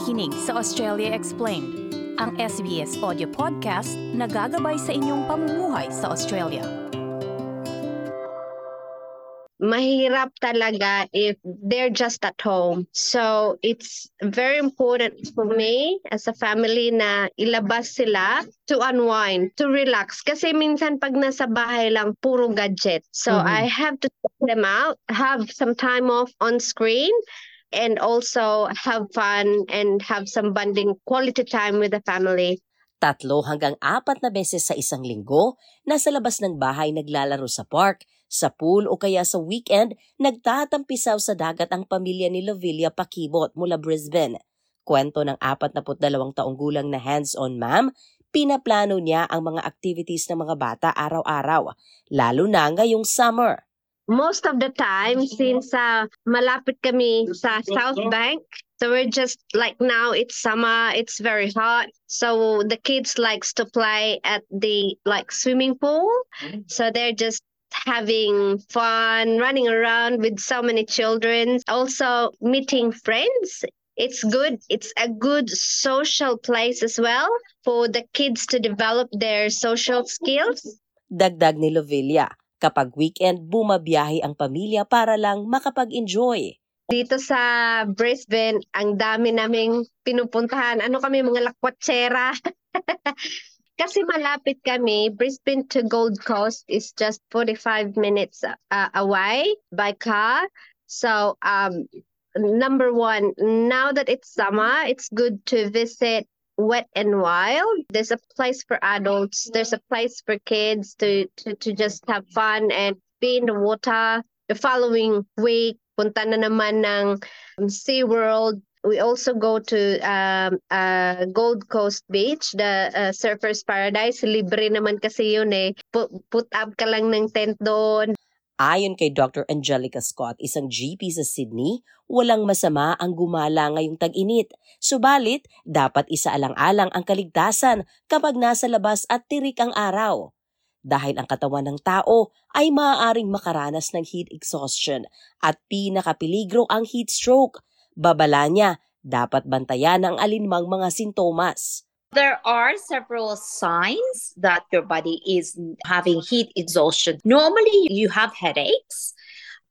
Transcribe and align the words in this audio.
nakikinig 0.00 0.32
sa 0.48 0.56
Australia 0.56 1.12
Explained, 1.12 1.92
ang 2.16 2.32
SBS 2.40 2.96
audio 3.04 3.28
podcast 3.28 4.00
na 4.16 4.24
gagabay 4.24 4.80
sa 4.80 4.96
inyong 4.96 5.28
pamumuhay 5.28 5.92
sa 5.92 6.16
Australia. 6.16 6.64
mahirap 9.60 10.32
talaga 10.40 11.04
if 11.12 11.36
they're 11.44 11.92
just 11.92 12.24
at 12.24 12.40
home. 12.40 12.88
So 12.96 13.60
it's 13.60 14.08
very 14.24 14.56
important 14.56 15.20
for 15.36 15.44
me 15.44 16.00
as 16.08 16.24
a 16.24 16.32
family 16.32 16.88
na 16.88 17.28
ilabas 17.36 17.92
sila 17.92 18.40
to 18.72 18.80
unwind, 18.80 19.52
to 19.60 19.68
relax. 19.68 20.24
Kasi 20.24 20.56
minsan 20.56 20.96
pag 20.96 21.12
nasa 21.12 21.44
bahay 21.44 21.92
lang, 21.92 22.16
puro 22.24 22.48
gadget. 22.48 23.04
So 23.12 23.36
Mhm. 23.36 23.44
I 23.44 23.62
have 23.68 24.00
to 24.00 24.08
take 24.08 24.40
them 24.48 24.64
out, 24.64 24.96
have 25.12 25.52
some 25.52 25.76
time 25.76 26.08
off 26.08 26.32
on 26.40 26.56
screen, 26.56 27.12
and 27.72 27.98
also 27.98 28.66
have 28.74 29.06
fun 29.14 29.66
and 29.70 30.02
have 30.02 30.26
some 30.26 30.52
bonding 30.52 30.94
quality 31.06 31.46
time 31.46 31.78
with 31.78 31.94
the 31.94 32.02
family. 32.02 32.62
Tatlo 33.00 33.40
hanggang 33.48 33.80
apat 33.80 34.20
na 34.20 34.28
beses 34.28 34.68
sa 34.68 34.76
isang 34.76 35.00
linggo, 35.00 35.56
nasa 35.88 36.12
labas 36.12 36.44
ng 36.44 36.60
bahay 36.60 36.92
naglalaro 36.92 37.48
sa 37.48 37.64
park, 37.64 38.04
sa 38.28 38.52
pool 38.52 38.84
o 38.86 39.00
kaya 39.00 39.24
sa 39.24 39.40
weekend, 39.40 39.96
nagtatampisaw 40.20 41.16
sa 41.16 41.32
dagat 41.32 41.72
ang 41.72 41.88
pamilya 41.88 42.28
ni 42.28 42.44
Lovelia 42.44 42.92
Pakibot 42.92 43.56
mula 43.56 43.80
Brisbane. 43.80 44.38
Kwento 44.84 45.24
ng 45.24 45.40
42 45.40 46.36
taong 46.36 46.56
gulang 46.60 46.92
na 46.92 47.00
hands-on 47.00 47.56
ma'am, 47.56 47.88
pinaplano 48.30 49.00
niya 49.00 49.26
ang 49.26 49.48
mga 49.48 49.64
activities 49.66 50.28
ng 50.30 50.46
mga 50.46 50.54
bata 50.60 50.88
araw-araw, 50.92 51.72
lalo 52.12 52.44
na 52.46 52.70
ngayong 52.70 53.02
summer. 53.08 53.69
Most 54.10 54.42
of 54.50 54.58
the 54.58 54.74
time 54.74 55.22
mm-hmm. 55.22 55.36
since 55.38 55.70
uh, 55.70 56.10
malapit 56.26 56.74
kami 56.82 57.30
sa 57.30 57.62
mm-hmm. 57.62 57.70
South 57.70 58.00
Bank 58.10 58.42
so 58.82 58.90
we're 58.90 59.06
just 59.06 59.38
like 59.54 59.78
now 59.78 60.10
it's 60.10 60.40
summer 60.42 60.90
it's 60.96 61.22
very 61.22 61.52
hot 61.54 61.86
so 62.10 62.62
the 62.66 62.76
kids 62.76 63.18
likes 63.22 63.52
to 63.54 63.64
play 63.70 64.18
at 64.24 64.42
the 64.50 64.96
like 65.04 65.30
swimming 65.30 65.78
pool. 65.78 66.10
Mm-hmm. 66.42 66.66
So 66.66 66.90
they're 66.90 67.14
just 67.14 67.44
having 67.70 68.58
fun 68.72 69.38
running 69.38 69.68
around 69.68 70.18
with 70.18 70.40
so 70.40 70.60
many 70.60 70.84
children 70.84 71.60
also 71.68 72.32
meeting 72.40 72.90
friends. 72.90 73.62
It's 73.96 74.24
good 74.24 74.58
it's 74.68 74.92
a 74.98 75.06
good 75.06 75.50
social 75.50 76.34
place 76.36 76.82
as 76.82 76.98
well 76.98 77.28
for 77.62 77.86
the 77.86 78.02
kids 78.12 78.46
to 78.50 78.58
develop 78.58 79.06
their 79.12 79.50
social 79.50 80.02
skills. 80.02 80.66
Dagdag 81.12 81.58
ni 81.58 81.70
Lovelia, 81.70 82.26
kapag 82.60 82.92
weekend 82.94 83.48
bumabiyahe 83.48 84.20
ang 84.20 84.36
pamilya 84.36 84.84
para 84.84 85.16
lang 85.16 85.48
makapag-enjoy. 85.48 86.60
Dito 86.90 87.16
sa 87.22 87.38
Brisbane, 87.86 88.60
ang 88.74 88.98
dami 88.98 89.30
naming 89.32 89.86
pinupuntahan. 90.02 90.82
Ano 90.82 90.98
kami, 90.98 91.22
mga 91.22 91.50
lakwatsera. 91.50 92.34
Kasi 93.80 94.04
malapit 94.04 94.60
kami, 94.60 95.08
Brisbane 95.08 95.64
to 95.72 95.80
Gold 95.86 96.20
Coast 96.20 96.68
is 96.68 96.92
just 96.92 97.24
45 97.32 97.96
minutes 97.96 98.44
uh, 98.44 98.90
away 98.92 99.56
by 99.72 99.96
car. 99.96 100.44
So, 100.84 101.38
um, 101.40 101.88
number 102.36 102.92
one, 102.92 103.32
now 103.38 103.92
that 103.92 104.10
it's 104.10 104.34
summer, 104.34 104.84
it's 104.84 105.08
good 105.08 105.40
to 105.54 105.70
visit 105.70 106.28
Wet 106.60 106.88
and 106.94 107.20
Wild. 107.20 107.88
There's 107.88 108.12
a 108.12 108.20
place 108.36 108.62
for 108.64 108.78
adults. 108.82 109.48
There's 109.52 109.72
a 109.72 109.80
place 109.88 110.20
for 110.20 110.38
kids 110.44 110.94
to, 111.00 111.26
to, 111.44 111.56
to 111.56 111.72
just 111.72 112.04
have 112.08 112.28
fun 112.28 112.70
and 112.70 112.96
be 113.20 113.38
in 113.38 113.46
the 113.46 113.54
water. 113.56 114.22
The 114.48 114.54
following 114.54 115.24
week, 115.38 115.78
punta 115.96 116.26
na 116.26 116.36
naman 116.36 116.84
ng 116.84 117.06
um, 117.58 117.68
SeaWorld. 117.70 118.60
We 118.82 118.98
also 118.98 119.36
go 119.36 119.60
to 119.60 120.00
um, 120.00 120.58
uh, 120.72 121.28
Gold 121.32 121.68
Coast 121.68 122.04
Beach, 122.10 122.52
the 122.56 122.90
uh, 122.92 123.12
Surfers 123.12 123.60
Paradise. 123.64 124.24
Libre 124.24 124.72
naman 124.72 125.00
kasi 125.00 125.36
yun 125.36 125.52
eh. 125.52 125.76
Put, 125.92 126.08
put 126.32 126.48
up 126.56 126.72
ka 126.80 126.88
lang 126.88 127.12
ng 127.12 127.28
tent 127.28 127.60
doon. 127.60 128.16
Ayon 128.60 128.92
kay 128.92 129.08
Dr. 129.08 129.48
Angelica 129.48 130.04
Scott, 130.04 130.36
isang 130.36 130.68
GP 130.68 131.08
sa 131.08 131.24
Sydney, 131.24 131.80
walang 132.04 132.44
masama 132.44 132.92
ang 133.00 133.16
gumala 133.16 133.72
ngayong 133.72 133.96
tag-init. 133.96 134.52
Subalit, 134.76 135.48
dapat 135.64 136.04
isaalang-alang 136.12 136.92
ang 136.92 137.00
kaligtasan 137.00 137.88
kapag 138.04 138.36
nasa 138.36 138.68
labas 138.68 139.08
at 139.08 139.24
tirik 139.32 139.56
ang 139.64 139.72
araw. 139.72 140.36
Dahil 140.84 141.16
ang 141.16 141.24
katawan 141.24 141.72
ng 141.72 141.80
tao 141.80 142.36
ay 142.52 142.68
maaaring 142.68 143.32
makaranas 143.32 143.96
ng 143.96 144.04
heat 144.04 144.28
exhaustion 144.28 145.08
at 145.40 145.56
pinakapiligro 145.72 146.68
ang 146.68 146.84
heat 146.84 147.08
stroke. 147.08 147.64
Babala 147.96 148.44
niya, 148.52 148.76
dapat 149.00 149.48
bantayan 149.48 150.04
ang 150.04 150.20
alinmang 150.20 150.68
mga 150.68 150.92
sintomas. 150.92 151.88
There 152.12 152.40
are 152.44 152.76
several 152.76 153.36
signs 153.36 154.34
that 154.36 154.64
your 154.72 154.82
body 154.82 155.22
is 155.24 155.56
having 155.84 156.20
heat 156.20 156.52
exhaustion. 156.56 157.20
Normally, 157.24 157.86
you 157.88 158.08
have 158.08 158.34
headaches. 158.34 159.14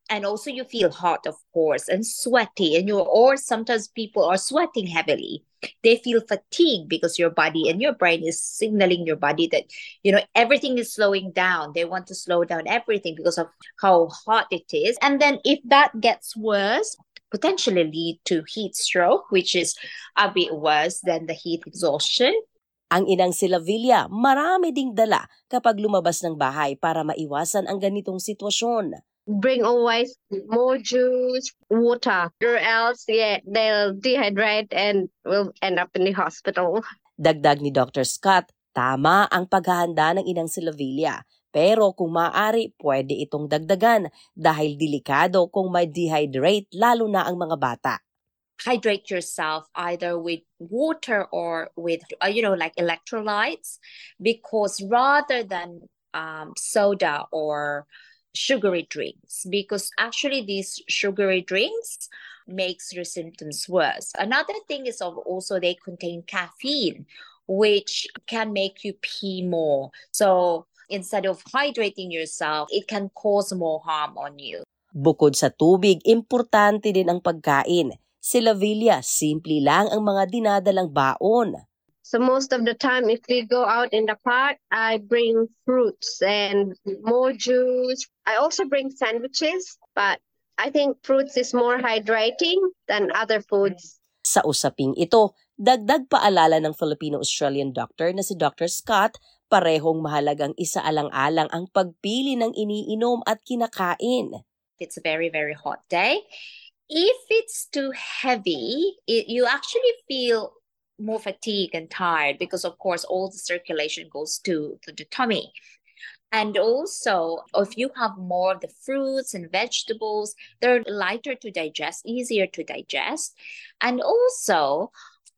And 0.09 0.25
also, 0.25 0.49
you 0.49 0.63
feel 0.63 0.89
hot, 0.89 1.28
of 1.28 1.35
course, 1.53 1.88
and 1.88 2.03
sweaty, 2.03 2.75
and 2.75 2.88
you 2.88 2.97
or 2.97 3.38
sometimes 3.38 3.89
people 3.89 4.25
are 4.25 4.38
sweating 4.38 4.88
heavily. 4.88 5.44
They 5.83 5.97
feel 5.97 6.22
fatigued 6.22 6.89
because 6.89 7.19
your 7.19 7.29
body 7.29 7.69
and 7.69 7.79
your 7.79 7.94
brain 7.94 8.23
is 8.23 8.41
signaling 8.41 9.05
your 9.05 9.17
body 9.17 9.47
that 9.51 9.66
you 10.01 10.11
know 10.11 10.22
everything 10.33 10.79
is 10.79 10.91
slowing 10.91 11.31
down. 11.31 11.73
They 11.75 11.85
want 11.85 12.07
to 12.07 12.16
slow 12.16 12.44
down 12.44 12.63
everything 12.66 13.13
because 13.16 13.38
of 13.38 13.49
how 13.79 14.07
hot 14.07 14.47
it 14.49 14.73
is. 14.73 14.97
And 15.03 15.22
then, 15.22 15.39
if 15.44 15.59
that 15.66 15.99
gets 16.01 16.35
worse, 16.35 16.97
potentially 17.31 17.85
lead 17.85 18.19
to 18.25 18.44
heat 18.50 18.75
stroke, 18.75 19.29
which 19.29 19.56
is 19.56 19.78
a 20.17 20.29
bit 20.29 20.53
worse 20.53 21.01
than 21.01 21.25
the 21.25 21.38
heat 21.38 21.63
exhaustion. 21.66 22.34
Ang 22.90 23.06
inang 23.06 23.38
sila 23.38 23.62
Villa, 23.62 24.09
marami 24.09 24.73
ding 24.73 24.97
dala 24.97 25.29
kapag 25.45 25.78
lumabas 25.78 26.25
ng 26.25 26.34
bahay 26.34 26.73
para 26.73 27.06
maiwasan 27.06 27.69
ang 27.69 27.78
ganitong 27.78 28.17
sitwasyon. 28.17 28.97
Bring 29.29 29.62
always 29.62 30.17
more 30.50 30.81
juice, 30.81 31.53
water, 31.69 32.34
or 32.41 32.57
else, 32.57 33.06
yeah, 33.06 33.38
they'll 33.46 33.94
dehydrate 33.94 34.73
and 34.73 35.06
will 35.22 35.53
end 35.61 35.78
up 35.78 35.94
in 35.94 36.01
the 36.01 36.17
hospital. 36.17 36.81
Dagdag 37.13 37.61
ni 37.61 37.69
Dr. 37.69 38.09
Scott, 38.09 38.50
tama 38.73 39.29
ang 39.29 39.46
paghahanda 39.46 40.17
ng 40.17 40.25
inang 40.25 40.50
sila 40.50 40.73
Villa. 40.73 41.22
Pero 41.49 41.93
kung 41.97 42.13
maaari, 42.13 42.71
pwede 42.77 43.17
itong 43.17 43.49
dagdagan 43.49 44.09
dahil 44.37 44.77
delikado 44.77 45.49
kung 45.49 45.73
may 45.73 45.89
dehydrate 45.89 46.69
lalo 46.77 47.09
na 47.09 47.25
ang 47.25 47.35
mga 47.37 47.57
bata. 47.57 47.95
hydrate 48.61 49.09
yourself 49.09 49.67
either 49.75 50.19
with 50.19 50.41
water 50.59 51.25
or 51.31 51.69
with 51.75 52.01
uh, 52.23 52.27
you 52.27 52.41
know 52.41 52.53
like 52.53 52.75
electrolytes 52.75 53.77
because 54.21 54.81
rather 54.89 55.43
than 55.43 55.81
um, 56.13 56.53
soda 56.57 57.23
or 57.31 57.85
sugary 58.35 58.85
drinks 58.89 59.45
because 59.49 59.89
actually 59.97 60.43
these 60.45 60.81
sugary 60.87 61.41
drinks 61.41 62.09
makes 62.47 62.93
your 62.93 63.03
symptoms 63.03 63.67
worse 63.69 64.11
another 64.19 64.53
thing 64.67 64.85
is 64.85 65.01
also 65.01 65.59
they 65.59 65.75
contain 65.83 66.21
caffeine 66.27 67.05
which 67.47 68.07
can 68.27 68.53
make 68.53 68.83
you 68.83 68.93
pee 69.01 69.41
more 69.41 69.89
so 70.11 70.66
instead 70.89 71.25
of 71.25 71.41
hydrating 71.53 72.11
yourself 72.11 72.67
it 72.73 72.89
can 72.89 73.09
cause 73.13 73.53
more 73.53 73.81
harm 73.85 74.17
on 74.17 74.38
you 74.38 74.66
Bukod 74.89 75.38
sa 75.38 75.53
tubig, 75.53 76.01
importante 76.09 76.89
din 76.89 77.13
ang 77.13 77.22
pagkain. 77.22 77.94
Sila 78.17 78.57
Villa, 78.57 79.05
simple 79.05 79.61
lang 79.61 79.85
ang 79.94 80.01
mga 80.01 80.33
dinadalang 80.33 80.89
baon. 80.89 81.53
So 82.01 82.17
most 82.17 82.49
of 82.57 82.66
the 82.66 82.73
time, 82.73 83.05
if 83.05 83.22
we 83.29 83.45
go 83.45 83.69
out 83.69 83.94
in 83.94 84.09
the 84.09 84.17
park, 84.25 84.57
I 84.73 84.97
bring 84.97 85.45
fruits 85.61 86.17
and 86.25 86.73
more 87.05 87.38
juice. 87.38 88.01
I 88.25 88.41
also 88.41 88.66
bring 88.66 88.89
sandwiches, 88.89 89.78
but 89.94 90.17
I 90.58 90.73
think 90.73 90.97
fruits 91.05 91.37
is 91.37 91.53
more 91.53 91.78
hydrating 91.78 92.58
than 92.90 93.14
other 93.14 93.46
foods. 93.46 94.02
Sa 94.25 94.41
usaping 94.41 94.97
ito, 94.97 95.37
dagdag 95.59 96.08
paalala 96.08 96.64
ng 96.64 96.72
Filipino-Australian 96.72 97.76
doctor 97.76 98.16
na 98.16 98.23
si 98.23 98.40
Dr. 98.40 98.72
Scott, 98.72 99.20
parehong 99.52 100.00
mahalagang 100.00 100.56
isaalang-alang 100.56 101.52
ang 101.52 101.67
pagpili 101.67 102.40
ng 102.40 102.56
iniinom 102.56 103.20
at 103.28 103.44
kinakain. 103.44 104.47
it's 104.79 104.97
a 104.97 105.02
very 105.02 105.29
very 105.29 105.53
hot 105.53 105.82
day 105.90 106.22
if 106.90 107.17
it's 107.29 107.66
too 107.66 107.91
heavy 107.91 108.96
it, 109.08 109.28
you 109.28 109.46
actually 109.46 109.94
feel 110.08 110.53
more 110.97 111.20
fatigued 111.20 111.76
and 111.76 111.90
tired 111.90 112.38
because 112.40 112.66
of 112.66 112.78
course 112.79 113.03
all 113.05 113.29
the 113.29 113.38
circulation 113.38 114.09
goes 114.12 114.40
to, 114.40 114.78
to 114.82 114.91
the 114.91 115.05
tummy 115.05 115.52
and 116.32 116.58
also 116.58 117.40
if 117.55 117.78
you 117.78 117.90
have 117.96 118.17
more 118.17 118.53
of 118.53 118.62
the 118.62 118.70
fruits 118.84 119.34
and 119.34 119.52
vegetables 119.52 120.35
they're 120.62 120.84
lighter 120.88 121.35
to 121.35 121.52
digest 121.52 122.05
easier 122.05 122.47
to 122.47 122.64
digest 122.64 123.35
and 123.82 124.02
also 124.02 124.91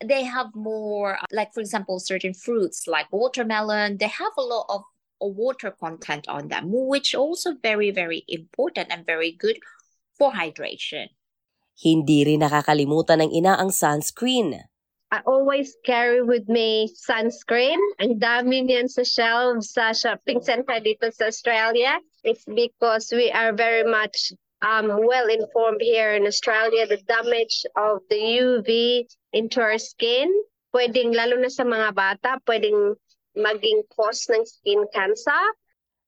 they 0.03 0.23
have 0.23 0.47
more 0.55 1.17
like 1.31 1.53
for 1.53 1.61
example 1.61 1.99
certain 1.99 2.33
fruits 2.33 2.87
like 2.87 3.11
watermelon 3.11 3.97
they 3.97 4.07
have 4.07 4.33
a 4.37 4.41
lot 4.41 4.65
of 4.69 4.81
water 5.21 5.69
content 5.69 6.27
on 6.27 6.47
them 6.47 6.65
which 6.71 7.13
also 7.13 7.53
very 7.61 7.91
very 7.91 8.25
important 8.27 8.87
and 8.89 9.05
very 9.05 9.31
good 9.31 9.57
for 10.17 10.33
hydration 10.33 11.07
Hindi 11.81 12.21
rin 12.21 12.45
nakakalimutan 12.45 13.25
ng 13.25 13.31
ina 13.33 13.57
ang 13.57 13.73
sunscreen. 13.73 14.69
I 15.09 15.19
always 15.25 15.75
carry 15.83 16.21
with 16.21 16.45
me 16.45 16.87
sunscreen. 16.93 17.81
Ang 17.97 18.21
dami 18.21 18.63
niyan 18.63 18.85
sa 18.85 19.01
shelves 19.01 19.73
sa 19.73 19.89
shopping 19.91 20.45
center 20.45 20.77
dito 20.77 21.09
sa 21.09 21.27
Australia. 21.33 21.97
It's 22.21 22.45
because 22.45 23.09
we 23.09 23.33
are 23.33 23.51
very 23.51 23.83
much 23.83 24.31
um, 24.61 24.93
well 24.93 25.25
informed 25.27 25.81
here 25.81 26.13
in 26.13 26.29
Australia 26.29 26.85
the 26.85 27.01
damage 27.09 27.65
of 27.73 28.05
the 28.13 28.21
UV 28.39 29.03
into 29.35 29.59
our 29.59 29.79
skin. 29.79 30.27
Pwedeng, 30.71 31.11
lalo 31.11 31.35
na 31.35 31.51
sa 31.51 31.67
mga 31.67 31.91
bata, 31.91 32.39
pwedeng 32.47 32.95
maging 33.35 33.83
cause 33.91 34.27
ng 34.31 34.43
skin 34.43 34.87
cancer. 34.91 35.43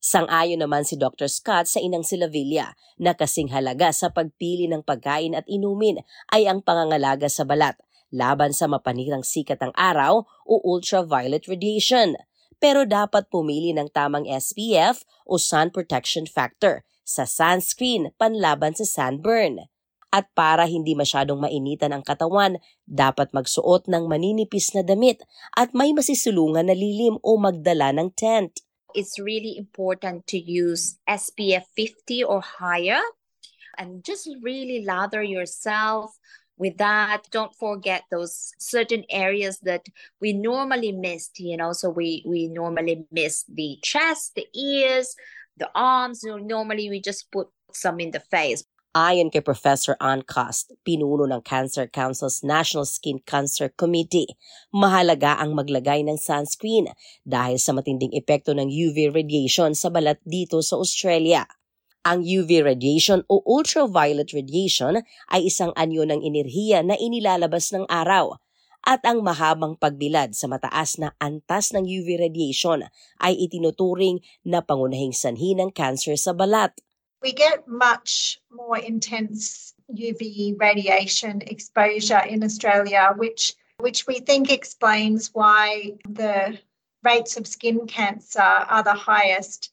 Sang-ayon 0.03 0.59
naman 0.59 0.83
si 0.83 0.99
Dr. 0.99 1.31
Scott 1.31 1.71
sa 1.71 1.79
inang 1.79 2.03
sila 2.03 2.27
Villa 2.27 2.75
na 2.99 3.15
kasing 3.15 3.55
halaga 3.55 3.95
sa 3.95 4.11
pagpili 4.11 4.67
ng 4.67 4.83
pagkain 4.83 5.31
at 5.31 5.47
inumin 5.47 6.03
ay 6.35 6.43
ang 6.43 6.59
pangangalaga 6.59 7.31
sa 7.31 7.47
balat 7.47 7.79
laban 8.11 8.51
sa 8.51 8.67
mapanirang 8.69 9.25
sikat 9.25 9.63
ng 9.63 9.73
araw 9.73 10.27
o 10.43 10.53
ultraviolet 10.67 11.47
radiation. 11.47 12.19
Pero 12.59 12.83
dapat 12.83 13.27
pumili 13.31 13.71
ng 13.71 13.91
tamang 13.95 14.27
SPF 14.27 15.07
o 15.23 15.39
sun 15.39 15.71
protection 15.71 16.27
factor 16.27 16.83
sa 17.03 17.27
sunscreen 17.27 18.11
panlaban 18.15 18.75
sa 18.75 18.87
sunburn. 18.87 19.67
At 20.13 20.29
para 20.37 20.69
hindi 20.69 20.93
masyadong 20.93 21.41
mainitan 21.41 21.89
ang 21.89 22.05
katawan, 22.05 22.61
dapat 22.85 23.33
magsuot 23.33 23.89
ng 23.89 24.05
maninipis 24.05 24.77
na 24.77 24.85
damit 24.85 25.25
at 25.57 25.73
may 25.73 25.89
masisulungan 25.89 26.69
na 26.69 26.77
lilim 26.77 27.17
o 27.25 27.33
magdala 27.41 27.89
ng 27.97 28.13
tent. 28.13 28.61
It's 28.93 29.17
really 29.17 29.57
important 29.57 30.29
to 30.29 30.37
use 30.37 31.01
SPF 31.09 31.65
50 31.73 32.29
or 32.29 32.45
higher 32.45 33.01
and 33.81 34.05
just 34.05 34.29
really 34.45 34.85
lather 34.85 35.25
yourself 35.25 36.13
with 36.61 36.77
that. 36.77 37.25
Don't 37.33 37.57
forget 37.57 38.05
those 38.13 38.53
certain 38.61 39.01
areas 39.09 39.57
that 39.65 39.89
we 40.21 40.37
normally 40.37 40.93
missed 40.93 41.41
you 41.41 41.57
know 41.57 41.73
so 41.73 41.89
we 41.89 42.21
we 42.29 42.53
normally 42.53 43.09
miss 43.09 43.49
the 43.49 43.81
chest 43.81 44.37
the 44.37 44.45
ears 44.53 45.17
the 45.57 45.69
arms. 45.73 46.21
You 46.23 46.37
know, 46.37 46.61
normally 46.61 46.89
we 46.89 47.01
just 47.01 47.31
put 47.31 47.49
some 47.73 47.99
in 47.99 48.13
the 48.13 48.21
face 48.21 48.63
Ayon 48.93 49.33
kay 49.33 49.41
Professor 49.41 49.97
Ann 49.97 50.21
Cost, 50.21 50.69
pinuno 50.85 51.25
ng 51.25 51.41
Cancer 51.41 51.89
Council's 51.89 52.45
National 52.45 52.85
Skin 52.85 53.25
Cancer 53.25 53.73
Committee, 53.73 54.37
mahalaga 54.69 55.33
ang 55.41 55.57
maglagay 55.57 56.05
ng 56.05 56.13
sunscreen 56.13 56.85
dahil 57.25 57.57
sa 57.57 57.73
matinding 57.73 58.13
epekto 58.13 58.53
ng 58.53 58.69
UV 58.69 59.09
radiation 59.09 59.73
sa 59.73 59.89
balat 59.89 60.21
dito 60.21 60.61
sa 60.61 60.77
Australia. 60.77 61.41
Ang 62.05 62.21
UV 62.21 62.61
radiation 62.61 63.25
o 63.33 63.41
ultraviolet 63.49 64.29
radiation 64.29 65.01
ay 65.33 65.41
isang 65.49 65.73
anyo 65.73 66.05
ng 66.05 66.21
enerhiya 66.21 66.85
na 66.85 66.93
inilalabas 66.93 67.73
ng 67.73 67.89
araw 67.89 68.37
at 68.85 69.01
ang 69.09 69.25
mahabang 69.25 69.73
pagbilad 69.73 70.37
sa 70.37 70.45
mataas 70.45 71.01
na 71.01 71.17
antas 71.17 71.73
ng 71.73 71.81
UV 71.81 72.29
radiation 72.29 72.85
ay 73.17 73.33
itinuturing 73.41 74.21
na 74.45 74.61
pangunahing 74.61 75.17
sanhi 75.17 75.57
ng 75.57 75.73
cancer 75.73 76.13
sa 76.13 76.29
balat. 76.29 76.77
We 77.23 77.31
get 77.31 77.63
much 77.67 78.43
more 78.51 78.77
intense 78.77 79.73
UV 79.87 80.59
radiation 80.59 81.39
exposure 81.47 82.19
in 82.19 82.43
Australia, 82.43 83.15
which 83.15 83.55
which 83.79 84.03
we 84.07 84.19
think 84.19 84.51
explains 84.51 85.31
why 85.31 85.95
the 86.03 86.59
rates 87.03 87.39
of 87.39 87.47
skin 87.47 87.87
cancer 87.87 88.43
are 88.43 88.83
the 88.83 88.95
highest 88.95 89.71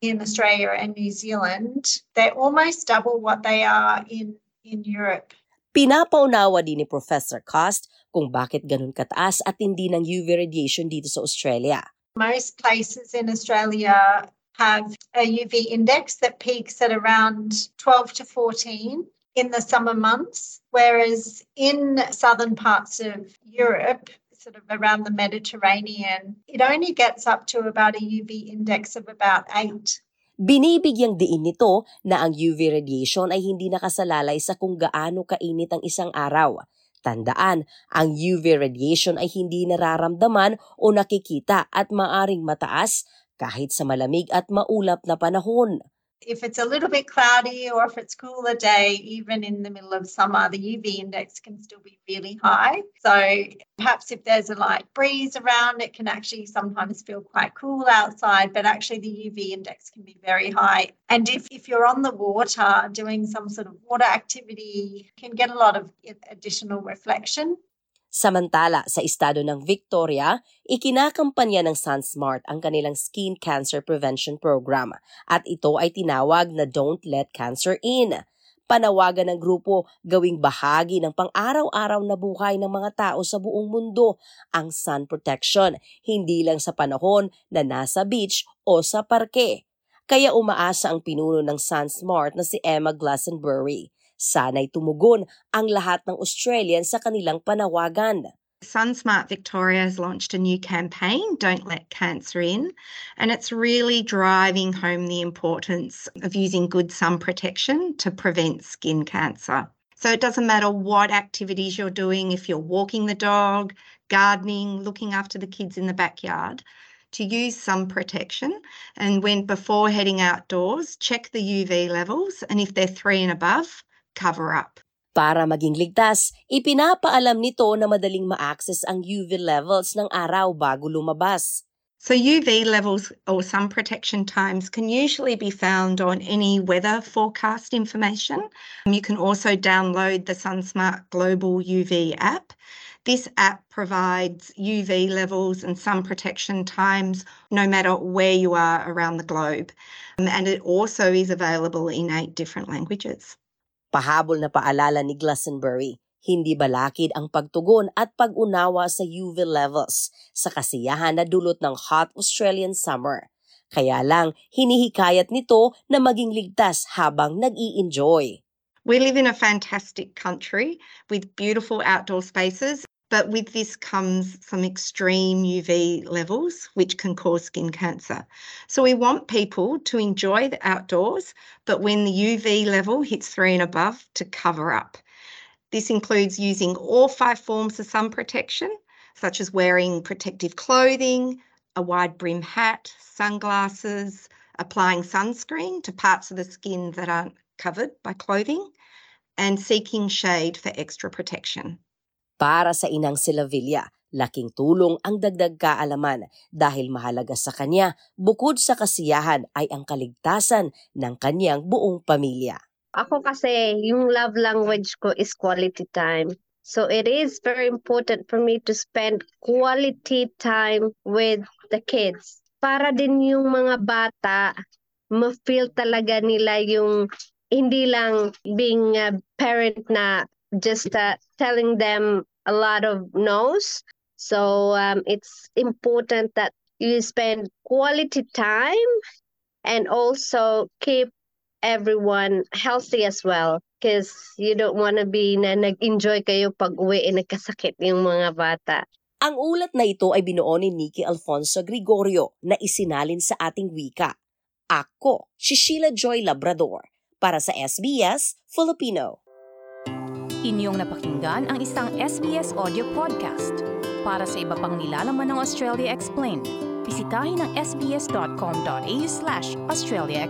in 0.00 0.20
Australia 0.20 0.72
and 0.72 0.96
New 0.96 1.12
Zealand. 1.12 2.00
They're 2.16 2.36
almost 2.36 2.88
double 2.88 3.20
what 3.20 3.44
they 3.44 3.64
are 3.64 4.04
in 4.08 4.40
in 4.64 4.80
Europe. 4.84 5.36
Pinapaunawa 5.76 6.64
din 6.64 6.80
ni 6.80 6.86
Professor 6.88 7.44
Cost 7.44 7.92
kung 8.08 8.32
bakit 8.32 8.64
ganun 8.64 8.96
kataas 8.96 9.44
at 9.44 9.60
hindi 9.60 9.92
ng 9.92 10.00
UV 10.00 10.48
radiation 10.48 10.88
dito 10.88 11.12
sa 11.12 11.20
Australia. 11.20 11.84
Most 12.16 12.56
places 12.56 13.12
in 13.12 13.28
Australia 13.28 14.24
have 14.58 14.96
a 15.14 15.24
UV 15.24 15.66
index 15.68 16.16
that 16.16 16.40
peaks 16.40 16.80
at 16.80 16.92
around 16.92 17.68
12 17.78 18.12
to 18.14 18.24
14 18.24 19.04
in 19.36 19.50
the 19.52 19.60
summer 19.60 19.94
months, 19.94 20.60
whereas 20.72 21.44
in 21.56 22.00
southern 22.10 22.56
parts 22.56 23.00
of 23.00 23.36
Europe, 23.44 24.08
sort 24.32 24.56
of 24.56 24.64
around 24.70 25.04
the 25.04 25.12
Mediterranean, 25.12 26.40
it 26.48 26.64
only 26.64 26.92
gets 26.92 27.26
up 27.26 27.46
to 27.52 27.60
about 27.68 27.96
a 27.96 28.00
UV 28.00 28.48
index 28.48 28.96
of 28.96 29.08
about 29.12 29.44
8. 29.52 30.00
Binibigyang 30.36 31.16
diin 31.16 31.48
nito 31.48 31.88
na 32.04 32.24
ang 32.24 32.36
UV 32.36 32.80
radiation 32.80 33.32
ay 33.32 33.40
hindi 33.40 33.72
nakasalalay 33.72 34.36
sa 34.36 34.52
kung 34.56 34.76
gaano 34.76 35.24
kainit 35.24 35.72
ang 35.72 35.80
isang 35.80 36.12
araw. 36.12 36.60
Tandaan, 37.00 37.64
ang 37.92 38.08
UV 38.12 38.60
radiation 38.60 39.16
ay 39.16 39.32
hindi 39.32 39.64
nararamdaman 39.64 40.60
o 40.76 40.92
nakikita 40.92 41.72
at 41.72 41.88
maaring 41.88 42.44
mataas 42.44 43.08
kahit 43.38 43.72
sa 43.72 43.84
malamig 43.84 44.26
at 44.32 44.48
maulap 44.48 45.04
na 45.04 45.16
panahon. 45.16 45.80
If 46.24 46.42
it's 46.42 46.58
a 46.58 46.64
little 46.64 46.88
bit 46.88 47.06
cloudy 47.06 47.70
or 47.70 47.84
if 47.84 47.98
it's 47.98 48.14
cooler 48.16 48.54
day, 48.54 48.98
even 49.04 49.44
in 49.44 49.62
the 49.62 49.70
middle 49.70 49.92
of 49.92 50.08
summer, 50.08 50.48
the 50.48 50.58
UV 50.58 50.98
index 50.98 51.38
can 51.38 51.60
still 51.60 51.78
be 51.84 52.00
really 52.08 52.40
high. 52.42 52.82
So 53.04 53.44
perhaps 53.76 54.10
if 54.10 54.24
there's 54.24 54.48
a 54.48 54.54
light 54.54 54.86
breeze 54.94 55.36
around, 55.36 55.82
it 55.82 55.92
can 55.92 56.08
actually 56.08 56.46
sometimes 56.46 57.02
feel 57.02 57.20
quite 57.20 57.54
cool 57.54 57.84
outside, 57.86 58.54
but 58.54 58.64
actually 58.64 59.00
the 59.00 59.30
UV 59.30 59.50
index 59.50 59.90
can 59.90 60.02
be 60.02 60.16
very 60.24 60.50
high. 60.50 60.92
And 61.10 61.28
if, 61.28 61.46
if 61.52 61.68
you're 61.68 61.86
on 61.86 62.00
the 62.02 62.14
water 62.14 62.88
doing 62.90 63.26
some 63.26 63.48
sort 63.48 63.66
of 63.66 63.76
water 63.88 64.04
activity, 64.04 65.12
can 65.20 65.32
get 65.32 65.50
a 65.50 65.54
lot 65.54 65.76
of 65.76 65.92
additional 66.30 66.80
reflection. 66.80 67.58
Samantala, 68.16 68.80
sa 68.88 69.04
estado 69.04 69.44
ng 69.44 69.60
Victoria, 69.60 70.40
ikinakampanya 70.64 71.60
ng 71.68 71.76
SunSmart 71.76 72.48
ang 72.48 72.64
kanilang 72.64 72.96
skin 72.96 73.36
cancer 73.36 73.84
prevention 73.84 74.40
program 74.40 74.96
at 75.28 75.44
ito 75.44 75.76
ay 75.76 75.92
tinawag 75.92 76.48
na 76.48 76.64
Don't 76.64 77.04
Let 77.04 77.28
Cancer 77.36 77.76
In. 77.84 78.24
Panawagan 78.64 79.28
ng 79.28 79.36
grupo 79.36 79.84
gawing 80.00 80.40
bahagi 80.40 80.96
ng 81.04 81.12
pang-araw-araw 81.12 82.00
na 82.08 82.16
buhay 82.16 82.56
ng 82.56 82.72
mga 82.72 82.90
tao 82.96 83.20
sa 83.20 83.36
buong 83.36 83.68
mundo 83.68 84.16
ang 84.48 84.72
sun 84.72 85.04
protection, 85.04 85.76
hindi 86.00 86.40
lang 86.40 86.56
sa 86.56 86.72
panahon 86.72 87.28
na 87.52 87.68
nasa 87.68 88.08
beach 88.08 88.48
o 88.64 88.80
sa 88.80 89.04
parke. 89.04 89.68
Kaya 90.08 90.32
umaasa 90.32 90.88
ang 90.88 91.04
pinuno 91.04 91.44
ng 91.44 91.60
SunSmart 91.60 92.32
na 92.32 92.48
si 92.48 92.56
Emma 92.64 92.96
Glastonbury 92.96 93.92
Sana'y 94.18 94.72
tumugon 94.72 95.28
ang 95.52 95.68
lahat 95.68 96.00
ng 96.08 96.16
Australian 96.16 96.84
sa 96.84 96.98
kanilang 96.98 97.44
panawagan. 97.44 98.32
SunSmart 98.64 99.28
Victoria 99.28 99.82
has 99.82 99.98
launched 99.98 100.32
a 100.32 100.38
new 100.38 100.58
campaign, 100.58 101.36
Don't 101.36 101.66
Let 101.66 101.90
Cancer 101.90 102.40
In, 102.40 102.72
and 103.16 103.30
it's 103.30 103.52
really 103.52 104.02
driving 104.02 104.72
home 104.72 105.06
the 105.06 105.20
importance 105.20 106.08
of 106.22 106.34
using 106.34 106.68
good 106.68 106.90
sun 106.90 107.18
protection 107.18 107.96
to 107.98 108.10
prevent 108.10 108.64
skin 108.64 109.04
cancer. 109.04 109.68
So 109.94 110.10
it 110.10 110.20
doesn't 110.20 110.46
matter 110.46 110.70
what 110.70 111.10
activities 111.10 111.76
you're 111.76 111.90
doing, 111.90 112.32
if 112.32 112.48
you're 112.48 112.58
walking 112.58 113.06
the 113.06 113.14
dog, 113.14 113.74
gardening, 114.08 114.82
looking 114.82 115.12
after 115.12 115.38
the 115.38 115.46
kids 115.46 115.76
in 115.76 115.86
the 115.86 115.94
backyard, 115.94 116.62
to 117.12 117.24
use 117.24 117.56
sun 117.60 117.88
protection. 117.88 118.60
And 118.96 119.22
when 119.22 119.46
before 119.46 119.90
heading 119.90 120.20
outdoors, 120.20 120.96
check 120.96 121.30
the 121.30 121.42
UV 121.42 121.88
levels, 121.88 122.42
and 122.48 122.60
if 122.60 122.74
they're 122.74 122.86
three 122.86 123.22
and 123.22 123.32
above, 123.32 123.84
cover 124.16 124.56
up. 124.56 124.80
Para 125.12 125.44
maging 125.44 125.76
ligtas, 125.76 126.32
ipinapaalam 126.48 127.40
nito 127.40 127.68
na 127.76 127.84
madaling 127.84 128.28
ma-access 128.28 128.84
ang 128.88 129.04
UV 129.04 129.36
levels 129.36 129.92
ng 129.92 130.08
araw 130.08 130.56
bago 130.56 130.88
lumabas. 130.88 131.64
So 131.98 132.14
UV 132.14 132.66
levels 132.66 133.10
or 133.26 133.42
sun 133.42 133.68
protection 133.68 134.24
times 134.24 134.68
can 134.68 134.88
usually 134.88 135.34
be 135.34 135.50
found 135.50 136.00
on 136.00 136.20
any 136.20 136.60
weather 136.60 137.00
forecast 137.00 137.72
information. 137.72 138.48
You 138.84 139.00
can 139.00 139.16
also 139.16 139.56
download 139.56 140.26
the 140.26 140.34
SunSmart 140.34 141.08
Global 141.10 141.62
UV 141.64 142.14
app. 142.18 142.52
This 143.06 143.28
app 143.38 143.62
provides 143.70 144.52
UV 144.58 145.08
levels 145.08 145.64
and 145.64 145.78
sun 145.78 146.02
protection 146.02 146.64
times 146.64 147.24
no 147.50 147.66
matter 147.66 147.96
where 147.96 148.34
you 148.34 148.54
are 148.54 148.84
around 148.90 149.16
the 149.16 149.24
globe. 149.24 149.72
Um, 150.18 150.28
and 150.28 150.46
it 150.46 150.60
also 150.60 151.12
is 151.12 151.30
available 151.30 151.88
in 151.88 152.10
eight 152.10 152.34
different 152.34 152.68
languages. 152.68 153.36
Pahabol 153.96 154.44
na 154.44 154.52
paalala 154.52 155.00
ni 155.00 155.16
Glastonbury, 155.16 155.96
hindi 156.20 156.52
balakid 156.52 157.16
ang 157.16 157.32
pagtugon 157.32 157.88
at 157.96 158.12
pag-unawa 158.12 158.92
sa 158.92 159.00
UV 159.00 159.40
levels 159.48 160.12
sa 160.36 160.52
kasiyahan 160.52 161.16
na 161.16 161.24
dulot 161.24 161.56
ng 161.64 161.72
hot 161.72 162.12
Australian 162.12 162.76
summer. 162.76 163.32
Kaya 163.72 164.04
lang, 164.04 164.36
hinihikayat 164.52 165.32
nito 165.32 165.72
na 165.88 165.96
maging 165.96 166.28
ligtas 166.28 166.84
habang 167.00 167.40
nag-i-enjoy. 167.40 168.44
We 168.84 169.00
live 169.00 169.16
in 169.16 169.24
a 169.24 169.32
fantastic 169.32 170.12
country 170.12 170.76
with 171.08 171.32
beautiful 171.32 171.80
outdoor 171.80 172.20
spaces 172.20 172.84
But 173.08 173.28
with 173.28 173.52
this 173.52 173.76
comes 173.76 174.36
some 174.44 174.64
extreme 174.64 175.44
UV 175.44 176.08
levels, 176.08 176.68
which 176.74 176.98
can 176.98 177.14
cause 177.14 177.44
skin 177.44 177.70
cancer. 177.70 178.26
So 178.66 178.82
we 178.82 178.94
want 178.94 179.28
people 179.28 179.78
to 179.78 179.98
enjoy 179.98 180.48
the 180.48 180.58
outdoors, 180.66 181.32
but 181.66 181.80
when 181.80 182.04
the 182.04 182.10
UV 182.10 182.66
level 182.66 183.02
hits 183.02 183.28
three 183.28 183.52
and 183.52 183.62
above, 183.62 184.04
to 184.14 184.24
cover 184.24 184.72
up. 184.72 184.98
This 185.70 185.88
includes 185.88 186.38
using 186.38 186.74
all 186.74 187.06
five 187.08 187.38
forms 187.38 187.78
of 187.78 187.86
sun 187.86 188.10
protection, 188.10 188.76
such 189.14 189.40
as 189.40 189.52
wearing 189.52 190.02
protective 190.02 190.56
clothing, 190.56 191.40
a 191.76 191.82
wide 191.82 192.18
brim 192.18 192.42
hat, 192.42 192.92
sunglasses, 192.98 194.28
applying 194.58 195.02
sunscreen 195.02 195.82
to 195.84 195.92
parts 195.92 196.30
of 196.30 196.36
the 196.36 196.44
skin 196.44 196.90
that 196.92 197.08
aren't 197.08 197.36
covered 197.56 197.90
by 198.02 198.14
clothing, 198.14 198.72
and 199.38 199.60
seeking 199.60 200.08
shade 200.08 200.56
for 200.56 200.72
extra 200.74 201.10
protection. 201.10 201.78
Para 202.36 202.76
sa 202.76 202.84
inang 202.92 203.16
sila 203.16 203.48
Villa, 203.48 203.88
laking 204.12 204.52
tulong 204.52 205.00
ang 205.00 205.16
dagdag 205.16 205.56
kaalaman 205.56 206.28
dahil 206.52 206.92
mahalaga 206.92 207.32
sa 207.32 207.48
kanya 207.48 207.96
bukod 208.20 208.60
sa 208.60 208.76
kasiyahan 208.76 209.48
ay 209.56 209.64
ang 209.72 209.88
kaligtasan 209.88 210.72
ng 210.92 211.14
kanyang 211.16 211.64
buong 211.64 212.04
pamilya. 212.04 212.60
Ako 212.92 213.24
kasi, 213.24 213.80
yung 213.88 214.08
love 214.12 214.36
language 214.36 215.00
ko 215.00 215.16
is 215.16 215.32
quality 215.32 215.88
time. 215.96 216.32
So 216.60 216.88
it 216.92 217.08
is 217.08 217.40
very 217.40 217.72
important 217.72 218.28
for 218.28 218.36
me 218.36 218.60
to 218.68 218.76
spend 218.76 219.24
quality 219.40 220.28
time 220.36 220.92
with 221.08 221.40
the 221.72 221.80
kids. 221.80 222.44
Para 222.60 222.92
din 222.92 223.20
yung 223.22 223.48
mga 223.48 223.80
bata, 223.80 224.52
ma-feel 225.12 225.70
talaga 225.72 226.18
nila 226.20 226.60
yung 226.66 227.06
hindi 227.48 227.86
lang 227.86 228.34
being 228.44 228.98
a 228.98 229.14
parent 229.38 229.86
na 229.86 230.26
just 230.60 230.94
uh, 230.94 231.16
telling 231.38 231.78
them 231.78 232.24
a 232.46 232.52
lot 232.52 232.84
of 232.84 233.10
no's. 233.14 233.82
So 234.16 234.72
um, 234.74 235.02
it's 235.06 235.50
important 235.56 236.34
that 236.34 236.52
you 236.78 237.00
spend 237.02 237.48
quality 237.64 238.24
time 238.32 238.92
and 239.64 239.88
also 239.88 240.68
keep 240.80 241.08
everyone 241.62 242.44
healthy 242.54 243.04
as 243.04 243.24
well 243.24 243.60
because 243.80 244.14
you 244.38 244.54
don't 244.54 244.76
want 244.76 244.96
to 244.96 245.04
be 245.04 245.36
na 245.36 245.58
nag-enjoy 245.58 246.22
kayo 246.24 246.54
pag 246.54 246.78
uwi 246.78 247.04
eh, 247.04 247.12
nagkasakit 247.12 247.76
yung 247.82 248.06
mga 248.06 248.32
bata. 248.32 248.86
Ang 249.20 249.34
ulat 249.36 249.72
na 249.72 249.88
ito 249.88 250.12
ay 250.12 250.22
binuo 250.22 250.54
ni 250.60 250.70
Nikki 250.70 251.02
Alfonso 251.02 251.64
Gregorio 251.64 252.36
na 252.44 252.54
isinalin 252.60 253.20
sa 253.20 253.34
ating 253.40 253.72
wika. 253.72 254.14
Ako, 254.68 255.32
si 255.40 255.56
Sheila 255.56 255.90
Joy 255.90 256.20
Labrador, 256.20 256.84
para 257.16 257.40
sa 257.40 257.56
SBS 257.56 258.36
Filipino. 258.46 259.25
Inyong 260.46 260.78
napakinggan 260.78 261.50
ang 261.50 261.58
isang 261.58 261.90
SBS 261.98 262.54
audio 262.54 262.86
podcast. 262.94 263.66
Para 264.06 264.22
sa 264.22 264.38
iba 264.38 264.54
pang 264.54 264.78
nilalaman 264.78 265.34
ng 265.34 265.42
Australia 265.42 265.90
Explained, 265.90 266.46
bisitahin 266.86 267.42
ang 267.42 267.50
sbs.com.au 267.58 269.02
slash 269.10 269.58
Australia. 269.66 270.22